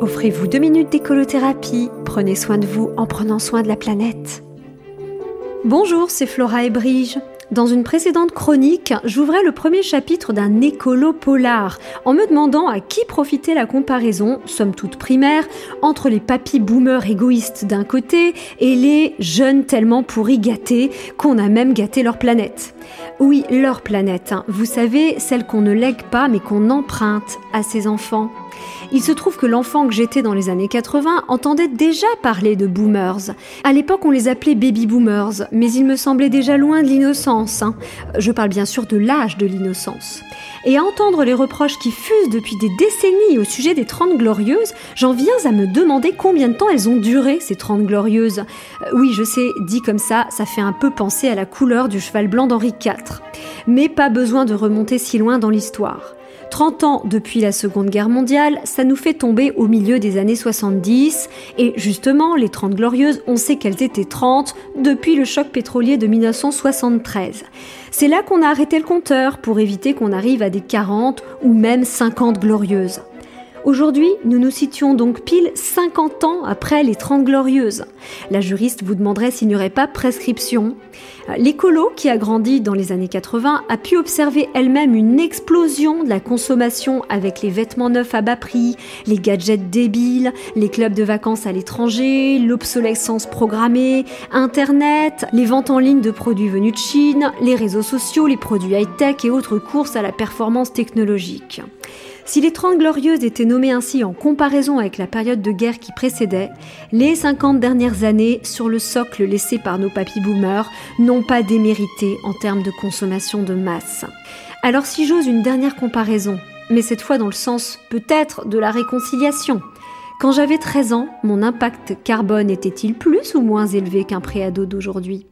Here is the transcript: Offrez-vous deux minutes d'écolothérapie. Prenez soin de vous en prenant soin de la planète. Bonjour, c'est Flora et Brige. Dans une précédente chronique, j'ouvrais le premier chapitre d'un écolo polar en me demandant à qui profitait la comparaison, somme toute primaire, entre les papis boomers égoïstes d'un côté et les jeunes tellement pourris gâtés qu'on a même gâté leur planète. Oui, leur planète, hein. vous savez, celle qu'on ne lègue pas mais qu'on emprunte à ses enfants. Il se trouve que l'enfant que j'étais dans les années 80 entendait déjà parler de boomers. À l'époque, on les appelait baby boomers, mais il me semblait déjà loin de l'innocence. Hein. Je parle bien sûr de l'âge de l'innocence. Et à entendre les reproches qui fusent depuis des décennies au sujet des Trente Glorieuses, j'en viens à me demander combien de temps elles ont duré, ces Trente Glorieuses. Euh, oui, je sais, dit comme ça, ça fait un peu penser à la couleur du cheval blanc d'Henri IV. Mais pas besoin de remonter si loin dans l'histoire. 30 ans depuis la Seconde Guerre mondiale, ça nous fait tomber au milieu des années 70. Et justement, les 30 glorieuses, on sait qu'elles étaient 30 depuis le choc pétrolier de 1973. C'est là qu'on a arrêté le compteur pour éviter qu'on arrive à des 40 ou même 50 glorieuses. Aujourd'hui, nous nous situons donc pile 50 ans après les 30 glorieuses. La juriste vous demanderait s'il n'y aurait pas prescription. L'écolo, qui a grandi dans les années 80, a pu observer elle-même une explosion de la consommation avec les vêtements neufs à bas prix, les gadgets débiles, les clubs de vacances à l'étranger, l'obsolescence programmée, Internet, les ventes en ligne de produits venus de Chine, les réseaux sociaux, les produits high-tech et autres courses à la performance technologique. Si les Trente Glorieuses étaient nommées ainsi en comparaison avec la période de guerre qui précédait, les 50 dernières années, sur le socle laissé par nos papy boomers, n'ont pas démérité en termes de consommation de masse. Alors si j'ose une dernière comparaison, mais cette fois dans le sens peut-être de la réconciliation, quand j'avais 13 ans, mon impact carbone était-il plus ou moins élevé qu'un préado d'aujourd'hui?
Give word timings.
Offrez-vous 0.00 0.46
deux 0.46 0.60
minutes 0.60 0.90
d'écolothérapie. 0.90 1.90
Prenez 2.04 2.36
soin 2.36 2.56
de 2.56 2.66
vous 2.66 2.90
en 2.96 3.06
prenant 3.06 3.40
soin 3.40 3.62
de 3.62 3.68
la 3.68 3.74
planète. 3.74 4.44
Bonjour, 5.64 6.08
c'est 6.08 6.26
Flora 6.26 6.62
et 6.62 6.70
Brige. 6.70 7.18
Dans 7.50 7.66
une 7.66 7.82
précédente 7.82 8.30
chronique, 8.30 8.94
j'ouvrais 9.02 9.42
le 9.42 9.50
premier 9.50 9.82
chapitre 9.82 10.32
d'un 10.32 10.60
écolo 10.60 11.12
polar 11.12 11.78
en 12.04 12.12
me 12.12 12.28
demandant 12.28 12.68
à 12.68 12.78
qui 12.78 13.00
profitait 13.06 13.54
la 13.54 13.66
comparaison, 13.66 14.38
somme 14.44 14.74
toute 14.74 14.98
primaire, 14.98 15.48
entre 15.82 16.10
les 16.10 16.20
papis 16.20 16.60
boomers 16.60 17.10
égoïstes 17.10 17.64
d'un 17.64 17.84
côté 17.84 18.34
et 18.60 18.76
les 18.76 19.16
jeunes 19.18 19.64
tellement 19.64 20.04
pourris 20.04 20.38
gâtés 20.38 20.90
qu'on 21.16 21.38
a 21.38 21.48
même 21.48 21.72
gâté 21.72 22.04
leur 22.04 22.18
planète. 22.18 22.74
Oui, 23.18 23.44
leur 23.50 23.80
planète, 23.80 24.30
hein. 24.30 24.44
vous 24.46 24.66
savez, 24.66 25.18
celle 25.18 25.44
qu'on 25.44 25.62
ne 25.62 25.72
lègue 25.72 26.04
pas 26.04 26.28
mais 26.28 26.40
qu'on 26.40 26.70
emprunte 26.70 27.38
à 27.52 27.64
ses 27.64 27.88
enfants. 27.88 28.30
Il 28.92 29.02
se 29.02 29.12
trouve 29.12 29.36
que 29.36 29.46
l'enfant 29.46 29.86
que 29.86 29.92
j'étais 29.92 30.22
dans 30.22 30.34
les 30.34 30.48
années 30.48 30.68
80 30.68 31.24
entendait 31.28 31.68
déjà 31.68 32.06
parler 32.22 32.56
de 32.56 32.66
boomers. 32.66 33.34
À 33.64 33.72
l'époque, 33.72 34.04
on 34.04 34.10
les 34.10 34.28
appelait 34.28 34.54
baby 34.54 34.86
boomers, 34.86 35.46
mais 35.52 35.70
il 35.72 35.84
me 35.84 35.96
semblait 35.96 36.30
déjà 36.30 36.56
loin 36.56 36.82
de 36.82 36.88
l'innocence. 36.88 37.62
Hein. 37.62 37.74
Je 38.18 38.32
parle 38.32 38.48
bien 38.48 38.64
sûr 38.64 38.86
de 38.86 38.96
l'âge 38.96 39.36
de 39.36 39.46
l'innocence. 39.46 40.22
Et 40.64 40.76
à 40.76 40.82
entendre 40.82 41.24
les 41.24 41.34
reproches 41.34 41.78
qui 41.78 41.90
fusent 41.90 42.30
depuis 42.30 42.56
des 42.56 42.70
décennies 42.78 43.38
au 43.38 43.44
sujet 43.44 43.74
des 43.74 43.84
Trente 43.84 44.16
Glorieuses, 44.16 44.74
j'en 44.96 45.12
viens 45.12 45.34
à 45.44 45.52
me 45.52 45.66
demander 45.66 46.12
combien 46.16 46.48
de 46.48 46.54
temps 46.54 46.68
elles 46.68 46.88
ont 46.88 46.96
duré, 46.96 47.38
ces 47.40 47.54
Trente 47.54 47.84
Glorieuses. 47.84 48.40
Euh, 48.40 48.90
oui, 48.94 49.12
je 49.12 49.22
sais, 49.22 49.48
dit 49.60 49.80
comme 49.80 49.98
ça, 49.98 50.26
ça 50.30 50.46
fait 50.46 50.60
un 50.60 50.72
peu 50.72 50.90
penser 50.90 51.28
à 51.28 51.34
la 51.34 51.46
couleur 51.46 51.88
du 51.88 52.00
cheval 52.00 52.28
blanc 52.28 52.46
d'Henri 52.46 52.74
IV. 52.84 53.20
Mais 53.66 53.88
pas 53.88 54.08
besoin 54.08 54.44
de 54.44 54.54
remonter 54.54 54.98
si 54.98 55.18
loin 55.18 55.38
dans 55.38 55.50
l'histoire. 55.50 56.14
30 56.50 56.84
ans 56.84 57.02
depuis 57.04 57.40
la 57.40 57.52
Seconde 57.52 57.90
Guerre 57.90 58.08
mondiale, 58.08 58.58
ça 58.64 58.84
nous 58.84 58.96
fait 58.96 59.14
tomber 59.14 59.52
au 59.52 59.68
milieu 59.68 59.98
des 59.98 60.18
années 60.18 60.36
70. 60.36 61.28
Et 61.58 61.74
justement, 61.76 62.34
les 62.36 62.48
30 62.48 62.74
glorieuses, 62.74 63.22
on 63.26 63.36
sait 63.36 63.56
qu'elles 63.56 63.82
étaient 63.82 64.04
30 64.04 64.54
depuis 64.76 65.14
le 65.14 65.24
choc 65.24 65.48
pétrolier 65.48 65.96
de 65.96 66.06
1973. 66.06 67.44
C'est 67.90 68.08
là 68.08 68.22
qu'on 68.22 68.42
a 68.42 68.48
arrêté 68.48 68.78
le 68.78 68.84
compteur 68.84 69.38
pour 69.38 69.60
éviter 69.60 69.94
qu'on 69.94 70.12
arrive 70.12 70.42
à 70.42 70.50
des 70.50 70.60
40 70.60 71.22
ou 71.42 71.52
même 71.52 71.84
50 71.84 72.38
glorieuses. 72.38 73.00
Aujourd'hui, 73.64 74.08
nous 74.24 74.38
nous 74.38 74.50
situons 74.50 74.94
donc 74.94 75.22
pile 75.22 75.50
50 75.54 76.24
ans 76.24 76.44
après 76.44 76.82
les 76.82 76.94
30 76.94 77.24
glorieuses. 77.24 77.84
La 78.30 78.40
juriste 78.40 78.84
vous 78.84 78.94
demanderait 78.94 79.30
s'il 79.30 79.48
n'y 79.48 79.56
aurait 79.56 79.68
pas 79.68 79.88
prescription. 79.88 80.76
L'écolo, 81.36 81.90
qui 81.94 82.08
a 82.08 82.16
grandi 82.16 82.60
dans 82.60 82.72
les 82.72 82.92
années 82.92 83.08
80, 83.08 83.64
a 83.68 83.76
pu 83.76 83.96
observer 83.96 84.48
elle-même 84.54 84.94
une 84.94 85.20
explosion 85.20 86.04
de 86.04 86.08
la 86.08 86.20
consommation 86.20 87.02
avec 87.08 87.42
les 87.42 87.50
vêtements 87.50 87.90
neufs 87.90 88.14
à 88.14 88.22
bas 88.22 88.36
prix, 88.36 88.76
les 89.06 89.18
gadgets 89.18 89.68
débiles, 89.68 90.32
les 90.56 90.68
clubs 90.68 90.94
de 90.94 91.02
vacances 91.02 91.46
à 91.46 91.52
l'étranger, 91.52 92.38
l'obsolescence 92.38 93.26
programmée, 93.26 94.04
Internet, 94.32 95.26
les 95.32 95.44
ventes 95.44 95.70
en 95.70 95.78
ligne 95.78 96.00
de 96.00 96.10
produits 96.10 96.48
venus 96.48 96.72
de 96.72 96.78
Chine, 96.78 97.32
les 97.42 97.56
réseaux 97.56 97.82
sociaux, 97.82 98.26
les 98.26 98.36
produits 98.36 98.74
high-tech 98.74 99.24
et 99.24 99.30
autres 99.30 99.58
courses 99.58 99.96
à 99.96 100.02
la 100.02 100.12
performance 100.12 100.72
technologique. 100.72 101.60
Si 102.28 102.42
les 102.42 102.52
Trente 102.52 102.76
Glorieuses 102.76 103.24
étaient 103.24 103.46
nommées 103.46 103.72
ainsi 103.72 104.04
en 104.04 104.12
comparaison 104.12 104.78
avec 104.78 104.98
la 104.98 105.06
période 105.06 105.40
de 105.40 105.50
guerre 105.50 105.78
qui 105.78 105.92
précédait, 105.92 106.50
les 106.92 107.14
50 107.14 107.58
dernières 107.58 108.04
années, 108.04 108.40
sur 108.42 108.68
le 108.68 108.78
socle 108.78 109.24
laissé 109.24 109.56
par 109.56 109.78
nos 109.78 109.88
papy 109.88 110.20
boomers, 110.20 110.70
n'ont 110.98 111.22
pas 111.22 111.42
démérité 111.42 112.18
en 112.24 112.34
termes 112.34 112.62
de 112.62 112.70
consommation 112.82 113.42
de 113.42 113.54
masse. 113.54 114.04
Alors 114.62 114.84
si 114.84 115.06
j'ose 115.06 115.26
une 115.26 115.42
dernière 115.42 115.74
comparaison, 115.74 116.38
mais 116.68 116.82
cette 116.82 117.00
fois 117.00 117.16
dans 117.16 117.24
le 117.24 117.32
sens 117.32 117.78
peut-être 117.88 118.46
de 118.46 118.58
la 118.58 118.72
réconciliation, 118.72 119.62
quand 120.20 120.32
j'avais 120.32 120.58
13 120.58 120.92
ans, 120.92 121.08
mon 121.22 121.42
impact 121.42 121.96
carbone 122.04 122.50
était-il 122.50 122.92
plus 122.92 123.36
ou 123.36 123.40
moins 123.40 123.66
élevé 123.66 124.04
qu'un 124.04 124.20
préado 124.20 124.66
d'aujourd'hui? 124.66 125.24